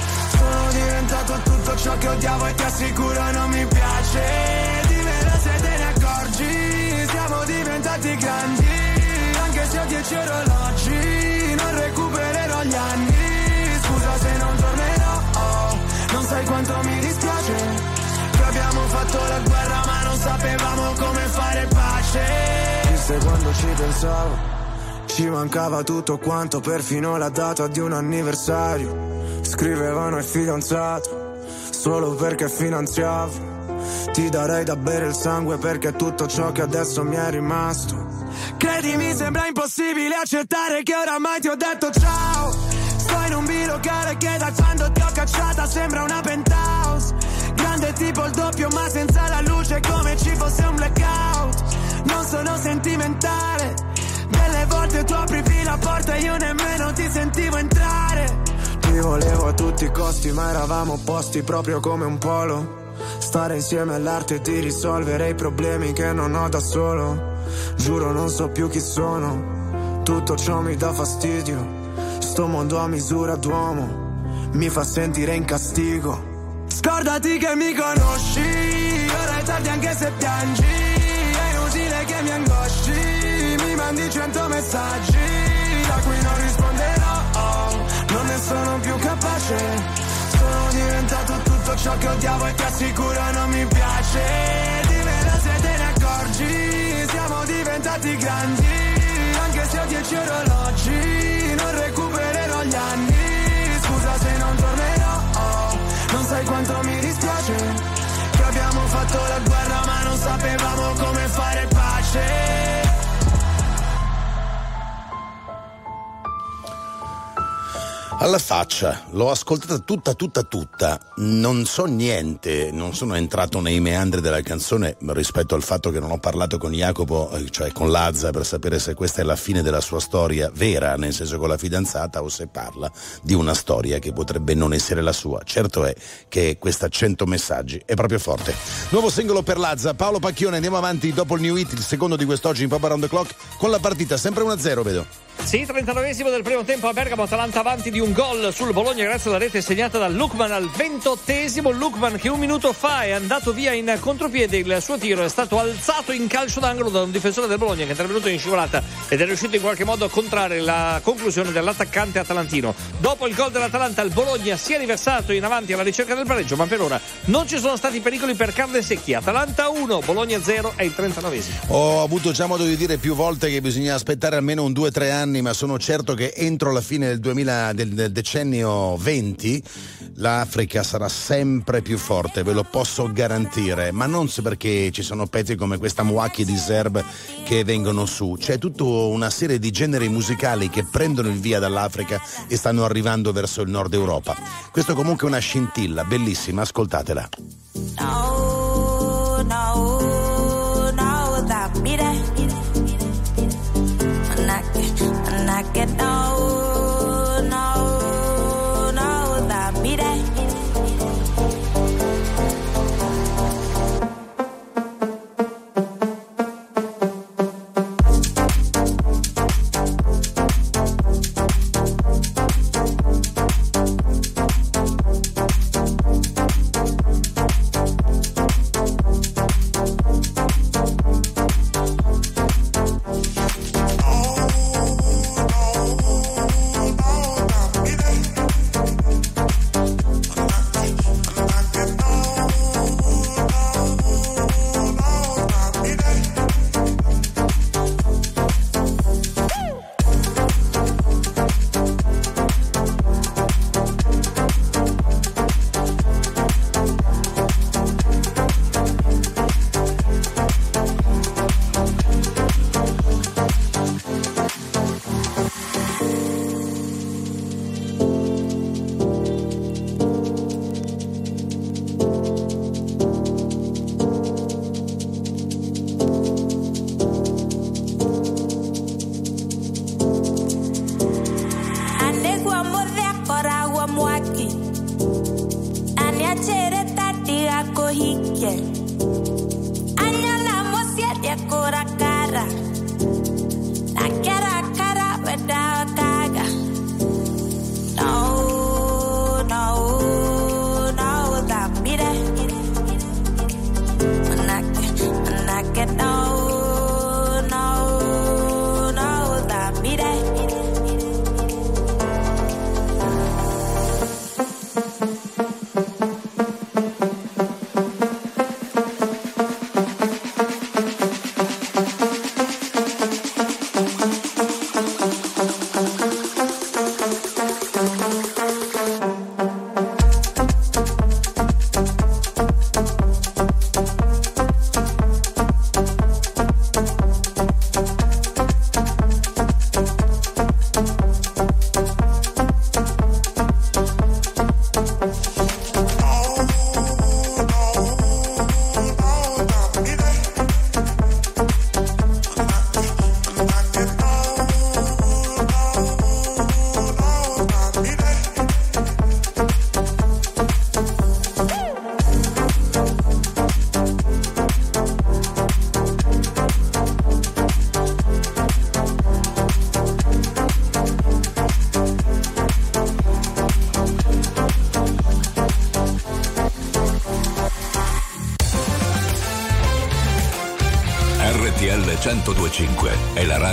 [0.41, 4.23] Sono diventato tutto ciò che odiavo e ti assicuro non mi piace.
[4.87, 8.67] Dimmelo se te ne accorgi Siamo diventati grandi.
[9.43, 13.15] Anche se ho dieci orologi Non recupererò gli anni.
[13.83, 15.77] Scusa se non tornerò
[16.11, 17.55] Non sai quanto mi dispiace.
[18.31, 22.23] Che abbiamo fatto la guerra ma non sapevamo come fare pace.
[22.87, 24.60] Chissà quando ci pensavo
[25.13, 31.21] Ci mancava tutto quanto Perfino la data di un anniversario Scrivevano il fidanzato
[31.71, 33.49] solo perché finanziavo.
[34.13, 37.95] Ti darei da bere il sangue perché tutto ciò che adesso mi è rimasto.
[38.57, 42.51] Credimi, sembra impossibile accettare che oramai ti ho detto ciao.
[42.97, 47.15] Sto in un bilocale che da quando ti ho cacciata sembra una penthouse.
[47.55, 51.63] Grande tipo il doppio ma senza la luce come ci fosse un blackout.
[52.05, 53.90] Non sono sentimentale.
[54.51, 58.41] Delle volte tu aprivi la porta e io nemmeno ti sentivo entrare.
[58.81, 62.93] Ti volevo a tutti i costi ma eravamo opposti proprio come un polo.
[63.19, 67.39] Stare insieme all'arte di risolvere i problemi che non ho da solo.
[67.77, 70.01] Giuro non so più chi sono.
[70.03, 71.79] Tutto ciò mi dà fastidio.
[72.19, 74.09] Sto mondo a misura d'uomo
[74.53, 76.65] mi fa sentire in castigo.
[76.67, 80.63] Scordati che mi conosci, ora è tardi anche se piangi.
[80.63, 83.30] È inutile che mi angosci,
[83.91, 85.17] mandi cento messaggi
[85.85, 87.19] da cui non risponderò.
[88.07, 89.57] Non ne sono più capace,
[90.29, 94.21] sono diventato tutto ciò che odiavo e ti assicuro non mi piace.
[94.87, 98.67] Dimmelo se te ne accorgi, siamo diventati grandi,
[99.43, 103.10] anche se ho dieci orologi, non recupererò gli anni.
[118.21, 120.99] Alla faccia, l'ho ascoltata tutta, tutta, tutta.
[121.15, 126.11] Non so niente, non sono entrato nei meandri della canzone rispetto al fatto che non
[126.11, 129.63] ho parlato con Jacopo, eh, cioè con Lazza, per sapere se questa è la fine
[129.63, 132.91] della sua storia vera, nel senso con la fidanzata, o se parla
[133.23, 135.41] di una storia che potrebbe non essere la sua.
[135.43, 135.95] Certo è
[136.29, 138.53] che questa 100 messaggi è proprio forte.
[138.89, 142.25] Nuovo singolo per Lazza, Paolo Pacchione, andiamo avanti dopo il New Hit, il secondo di
[142.25, 145.30] quest'oggi in Pop Around the Clock, con la partita sempre 1-0, vedo.
[145.43, 149.29] Sì, 39esimo del primo tempo a Bergamo, Atalanta avanti di un gol sul Bologna grazie
[149.29, 151.75] alla rete segnata da Lukman al 28esimo.
[151.75, 155.59] Lukman che un minuto fa è andato via in contropiede, il suo tiro è stato
[155.59, 159.19] alzato in calcio d'angolo da un difensore del Bologna che è intervenuto in scivolata ed
[159.19, 162.73] è riuscito in qualche modo a contrarre la conclusione dell'attaccante atalantino.
[162.99, 166.55] Dopo il gol dell'Atalanta il Bologna si è riversato in avanti alla ricerca del pareggio,
[166.55, 169.13] ma per ora non ci sono stati pericoli per Carne Secchi.
[169.15, 171.65] Atalanta 1, Bologna 0 è il 39esimo.
[171.67, 175.30] Ho avuto già modo di dire più volte che bisogna aspettare almeno un 2-3 anni,
[175.39, 179.63] ma sono certo che entro la fine del, 2000, del, del decennio 20
[180.15, 185.55] l'Africa sarà sempre più forte, ve lo posso garantire, ma non perché ci sono pezzi
[185.55, 187.03] come questa Mwaki di Zerb
[187.43, 192.21] che vengono su, c'è tutta una serie di generi musicali che prendono il via dall'Africa
[192.47, 194.35] e stanno arrivando verso il nord Europa.
[194.71, 197.29] Questo comunque è una scintilla, bellissima, ascoltatela.
[197.99, 200.00] No, no,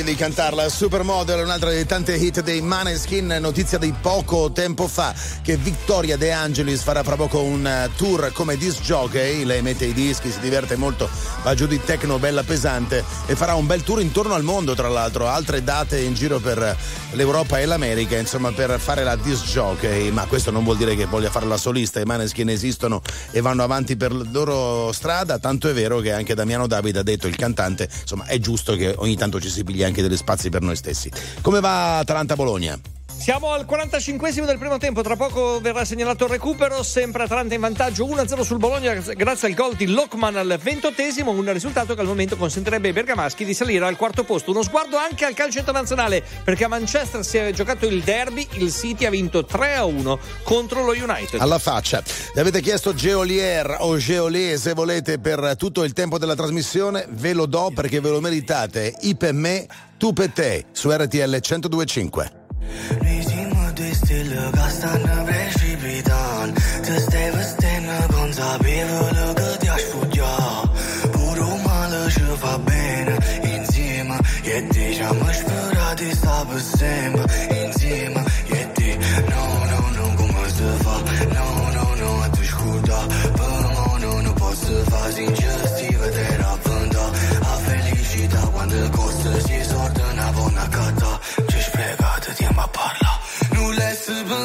[0.00, 0.68] voglia di cantarla.
[0.68, 3.38] Supermodel, un'altra delle tante hit dei Maneskin.
[3.40, 8.32] Notizia di poco tempo fa che Victoria De Angelis farà fra poco un eh, tour
[8.32, 9.44] come disc jockey.
[9.44, 11.08] Lei mette i dischi, si diverte molto,
[11.42, 14.88] va giù di techno bella pesante e farà un bel tour intorno al mondo, tra
[14.88, 15.28] l'altro.
[15.28, 16.76] Altre date in giro per
[17.12, 20.10] l'Europa e l'America, insomma, per fare la disc jockey.
[20.10, 22.00] Ma questo non vuol dire che voglia fare la solista.
[22.00, 25.38] I Maneskin esistono e vanno avanti per la loro strada.
[25.38, 28.94] Tanto è vero che anche Damiano Davide ha detto, il cantante, insomma, è giusto che
[28.96, 31.10] ogni tanto ci si pigli anche degli spazi per noi stessi.
[31.42, 32.78] Come va Atalanta-Bologna?
[33.20, 37.60] Siamo al 45 del primo tempo, tra poco verrà segnalato il recupero, sempre Atalanta in
[37.60, 42.06] vantaggio 1-0 sul Bologna grazie al gol di Lokman al ventottesimo, un risultato che al
[42.06, 44.52] momento consentirebbe ai bergamaschi di salire al quarto posto.
[44.52, 48.72] Uno sguardo anche al calcio internazionale, perché a Manchester si è giocato il derby, il
[48.72, 51.42] City ha vinto 3-1 contro lo United.
[51.42, 52.02] Alla faccia.
[52.32, 57.34] Vi avete chiesto Geolier o Geolier se volete per tutto il tempo della trasmissione, ve
[57.34, 58.94] lo do perché ve lo meritate.
[59.02, 59.66] I per me,
[59.98, 62.39] tu per te, su RTL 1025.
[62.60, 66.00] We for twisted look, I stand up and she be.
[66.84, 67.30] To stay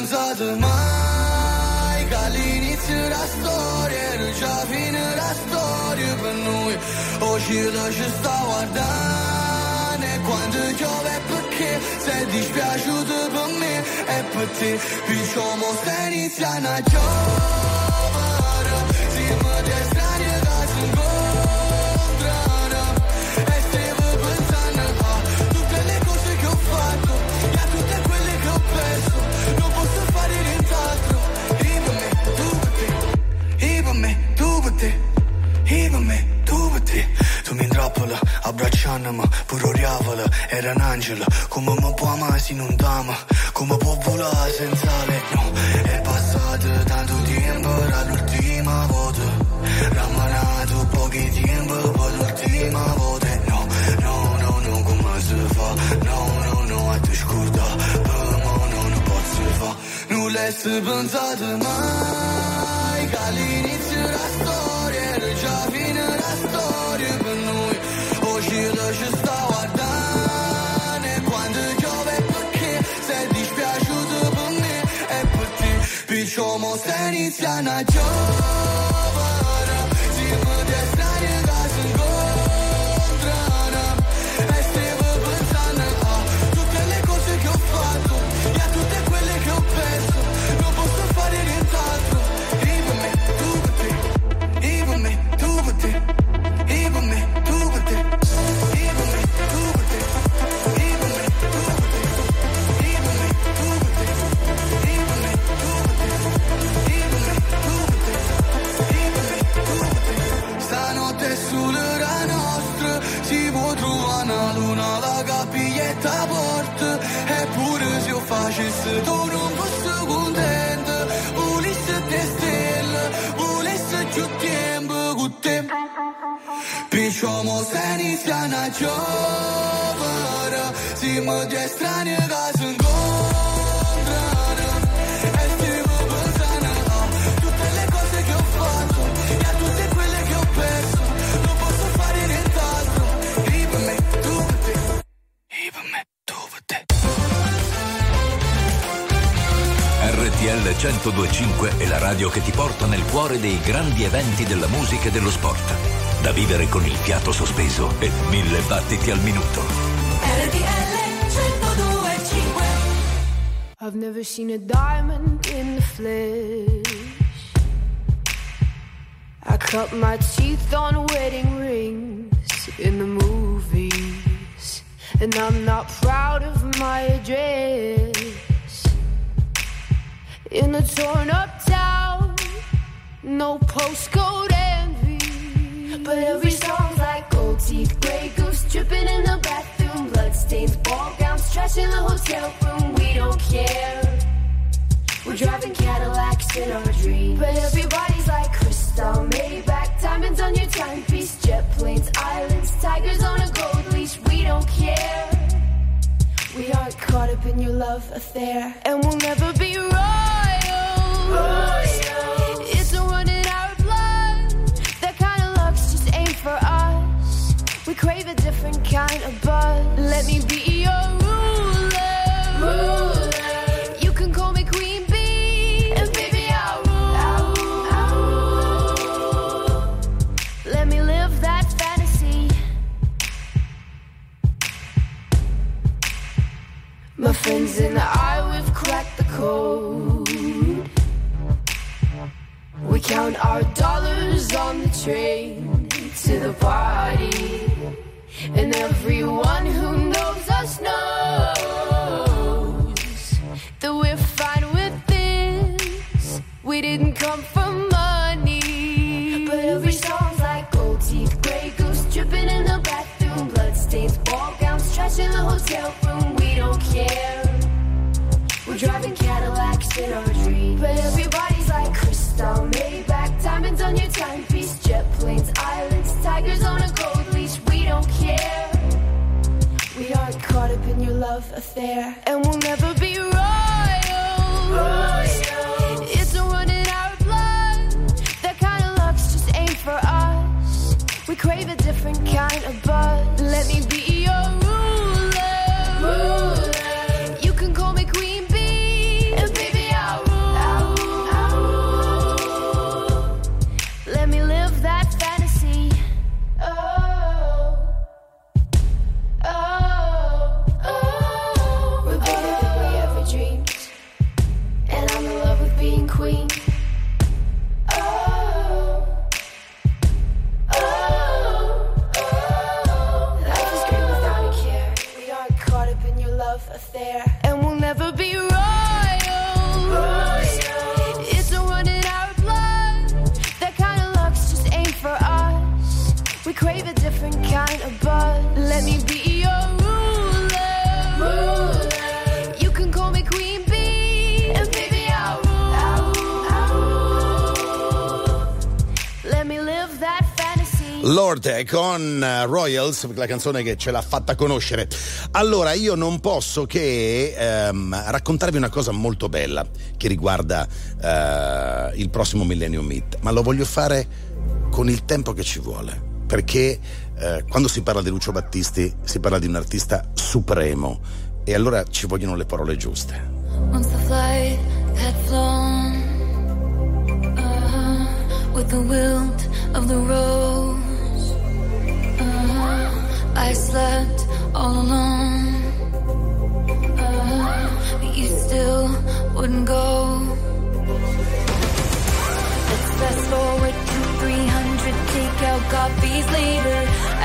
[0.06, 6.78] pensato mai Che all'inizio della storia era già fine la storia per noi
[7.20, 14.48] Oggi la ci sta guardando E quando piove perché sei dispiaciuto per me E per
[14.58, 14.80] te.
[15.08, 17.85] Diciamo stai iniziando a giovere
[38.46, 41.26] abbracciandomi Pure oriavola, era un angelo.
[41.50, 43.16] Come mi può amare se non t'ama?
[43.52, 45.52] Come può volare senza lei No,
[45.84, 49.22] è passato tanto tempo Era l'ultima volta.
[49.90, 53.28] Rammanato pochi tempo Poi l'ultima volta.
[53.46, 53.68] No,
[54.00, 55.74] no, no, no, come si fa?
[56.04, 57.64] No, no, no, a te scorda.
[58.04, 59.76] Per mo no, non posso fa
[60.10, 63.75] Non l'hai pensato mai Che
[76.36, 78.02] como ceniza nacho.
[127.20, 130.66] somos tenis la na chovara
[131.00, 133.55] Si më gjes trani nga zëngora
[150.66, 155.10] RTL 1025 è la radio che ti porta nel cuore dei grandi eventi della musica
[155.10, 155.62] e dello sport.
[156.24, 159.62] Da vivere con il fiato sospeso e mille battiti al minuto.
[159.62, 160.96] RTL
[161.30, 162.64] 1025
[163.82, 167.52] I've never seen a diamond in the flesh.
[169.44, 174.82] I cut my teeth on wedding rings in the movies.
[175.22, 178.45] And I'm not proud of my address.
[180.52, 182.36] In a torn up town,
[183.24, 185.98] no postcode envy.
[186.04, 191.52] But every song's like gold teeth, gray goose dripping in the bathroom, bloodstains, ball gowns,
[191.52, 192.94] trash in the hotel room.
[192.94, 194.20] We don't care.
[195.26, 197.40] We're driving Cadillacs in our dreams.
[197.40, 203.52] But everybody's like crystal, Maybach, diamonds on your timepiece, jet planes, islands, tigers on a
[203.52, 204.20] gold leash.
[204.30, 205.35] We don't care.
[206.56, 209.92] We aren't caught up in your love affair, and we'll never be royals.
[212.72, 214.56] It's a run in our blood.
[215.02, 217.54] That kind of luck's just ain't for us.
[217.86, 219.86] We crave a different kind of buzz.
[220.00, 220.75] Let me be
[351.96, 354.90] John Royals, la canzone che ce l'ha fatta conoscere.
[355.32, 359.66] Allora, io non posso che ehm, raccontarvi una cosa molto bella
[359.96, 360.68] che riguarda
[361.02, 364.06] eh, il prossimo Millennium Meet, ma lo voglio fare
[364.70, 366.14] con il tempo che ci vuole.
[366.28, 366.78] Perché
[367.18, 371.00] eh, quando si parla di Lucio Battisti si parla di un artista supremo
[371.46, 373.34] e allora ci vogliono le parole giuste.
[373.72, 374.60] Once the flight
[374.98, 375.94] had flown
[377.38, 380.65] uh, with the wilt of the road.
[383.46, 384.20] I slept
[384.56, 385.62] all alone.
[388.02, 388.88] But you still
[389.36, 389.86] wouldn't go.
[392.70, 396.80] Let's fast forward to 300 takeout copies later.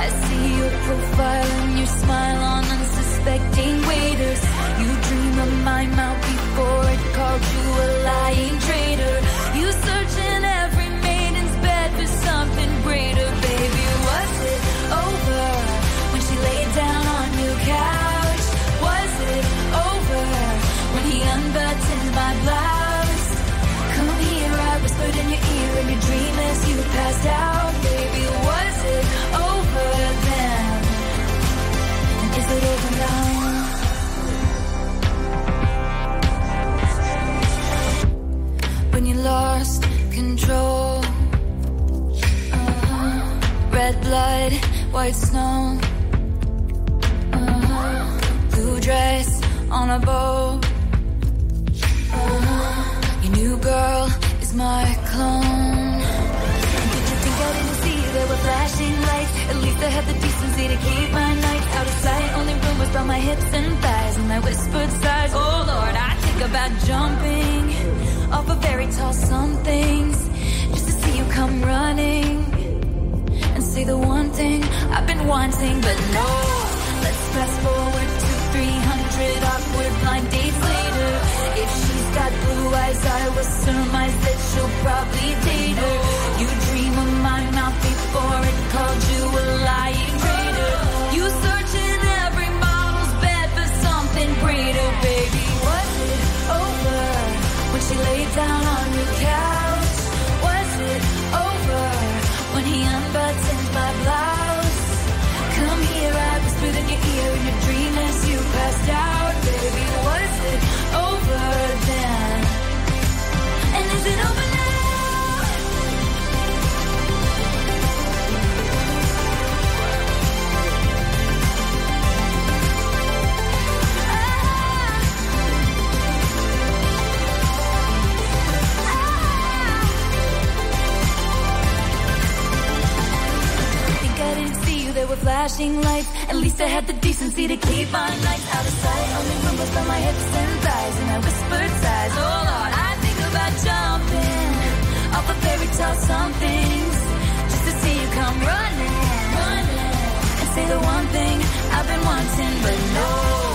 [0.04, 4.42] I see your profile and your smile on unsuspecting waiters.
[4.80, 9.39] You dream of my mouth before it called you a lying traitor.
[16.74, 18.46] Down on your couch?
[18.86, 19.44] Was it
[19.86, 20.22] over
[20.94, 23.28] when he unbuttoned my blouse?
[23.94, 28.24] Come here, I whispered in your ear in your dream as you passed out, baby.
[28.48, 29.04] Was it
[29.50, 29.90] over
[30.28, 30.66] then?
[32.20, 33.28] And is it over now?
[38.92, 39.82] When you lost
[40.12, 41.02] control,
[42.52, 43.70] uh-huh.
[43.72, 44.52] red blood,
[44.92, 45.89] white snow.
[48.80, 50.60] Dress on a boat.
[52.12, 53.22] Uh-huh.
[53.22, 54.06] Your new girl
[54.40, 56.00] is my clone.
[56.94, 59.34] Did you think I didn't see there were flashing lights?
[59.50, 62.28] At least I had the decency to keep my nights out of sight.
[62.38, 65.32] Only rumors about my hips and thighs and my whispered sighs.
[65.34, 67.62] Oh Lord, I think about jumping
[68.32, 70.18] off a very tall somethings
[70.72, 72.44] just to see you come running
[73.54, 76.28] and say the one thing I've been wanting, but no.
[77.04, 77.99] Let's fast forward
[78.60, 81.12] 300 awkward blind dates later.
[81.64, 85.96] If she's got blue eyes, I will surmise that she'll probably date her.
[86.40, 90.76] You dream of my mouth before it called you a lying traitor.
[91.16, 95.44] You search in every model's bed for something greater, baby.
[95.64, 96.20] Was it
[96.60, 97.02] over
[97.72, 99.69] when she laid down on your couch?
[135.50, 136.08] Flashing lights.
[136.28, 139.06] At least I had the decency to keep my nights out of sight.
[139.18, 142.12] Only rumbles on my hips and thighs, and I whispered sighs.
[142.16, 143.89] Oh Lord, I think about jumping
[145.20, 146.96] off a fairy tale somethings
[147.50, 148.96] just to see you come running,
[149.40, 149.94] running,
[150.40, 151.36] and say the one thing
[151.76, 153.49] I've been wanting, but no.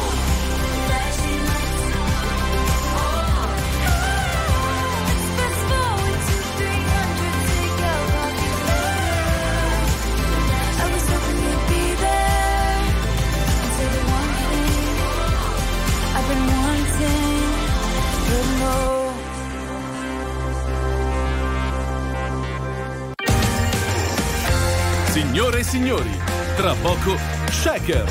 [25.36, 26.22] Signore e signori,
[26.56, 27.18] tra poco
[27.52, 28.10] Shaker.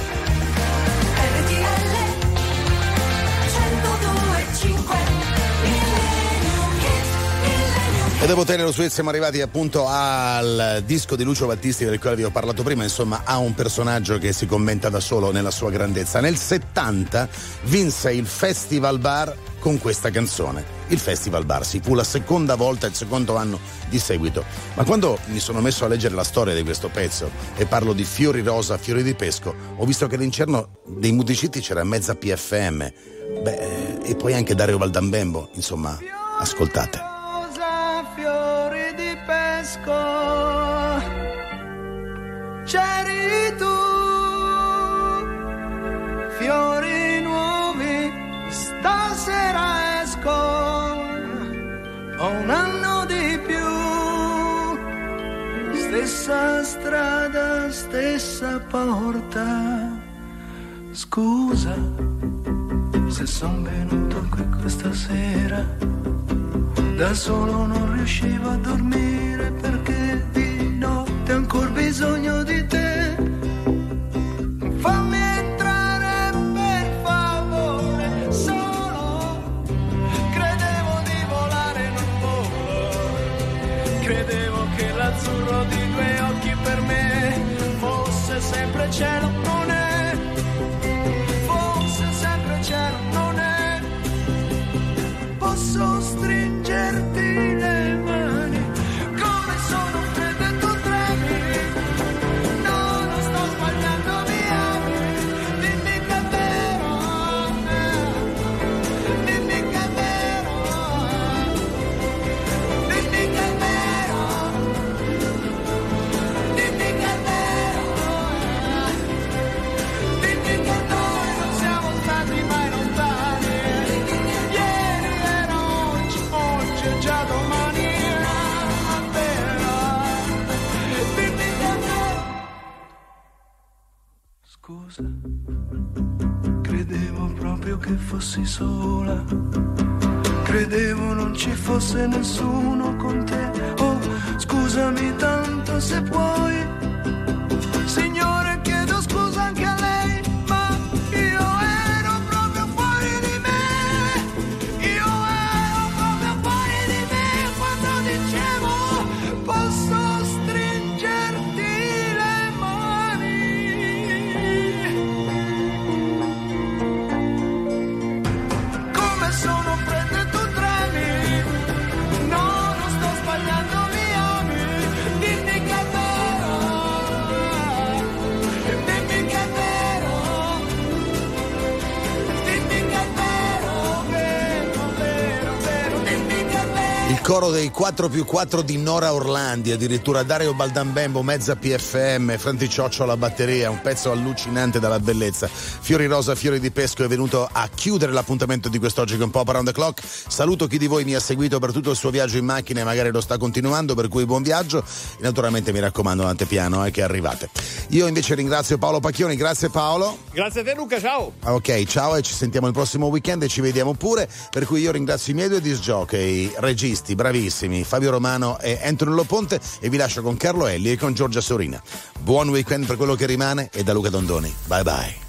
[8.20, 12.24] E dopo Tenero Sweet siamo arrivati appunto al disco di Lucio Battisti del quale vi
[12.24, 16.20] ho parlato prima, insomma ha un personaggio che si commenta da solo nella sua grandezza.
[16.20, 17.26] Nel 70
[17.62, 19.34] vinse il Festival Bar
[19.64, 20.62] con questa canzone.
[20.88, 23.58] Il Festival Bar si fu la seconda volta, il secondo anno
[23.88, 24.44] di seguito.
[24.74, 28.04] Ma quando mi sono messo a leggere la storia di questo pezzo e parlo di
[28.04, 32.88] fiori rosa, fiori di pesco, ho visto che all'interno dei musicisti c'era mezza PFM.
[33.42, 35.98] Beh, e poi anche Dario Valdambembo, insomma,
[36.38, 36.98] ascoltate.
[36.98, 39.92] rosa, fiori di pesco.
[42.66, 43.56] C'eri
[57.94, 59.46] stessa porta.
[60.92, 61.76] Scusa
[63.08, 65.64] se son venuto qui questa sera.
[66.96, 70.03] Da solo non riuscivo a dormire perché
[88.94, 89.43] sempre
[137.64, 139.24] proprio che fossi sola.
[140.42, 143.50] Credevo non ci fosse nessuno con te.
[143.78, 143.98] Oh,
[144.36, 146.53] scusami tanto se puoi.
[187.44, 193.02] Coro dei 4 più 4 di Nora Orlandi, addirittura Dario Baldambembo, mezza PFM, Franti Cioccio
[193.02, 195.46] alla batteria, un pezzo allucinante dalla bellezza.
[195.48, 199.66] Fiori Rosa, Fiori di Pesco è venuto a chiudere l'appuntamento di quest'oggi con Pop Around
[199.66, 200.02] the Clock.
[200.04, 202.84] Saluto chi di voi mi ha seguito per tutto il suo viaggio in macchina e
[202.84, 204.78] magari lo sta continuando, per cui buon viaggio.
[204.78, 207.50] E naturalmente mi raccomando l'antepiano eh, che arrivate.
[207.88, 210.18] Io invece ringrazio Paolo Pacchioni, grazie Paolo.
[210.32, 211.34] Grazie a te Luca, ciao.
[211.44, 214.28] Ok, ciao e ci sentiamo il prossimo weekend e ci vediamo pure.
[214.50, 219.24] Per cui io ringrazio i miei due disc jockey, registi bravissimi, Fabio Romano e Antonello
[219.24, 221.82] Ponte e vi lascio con Carlo Elli e con Giorgia Sorina.
[222.20, 224.54] Buon weekend per quello che rimane e da Luca Dondoni.
[224.66, 225.23] Bye bye.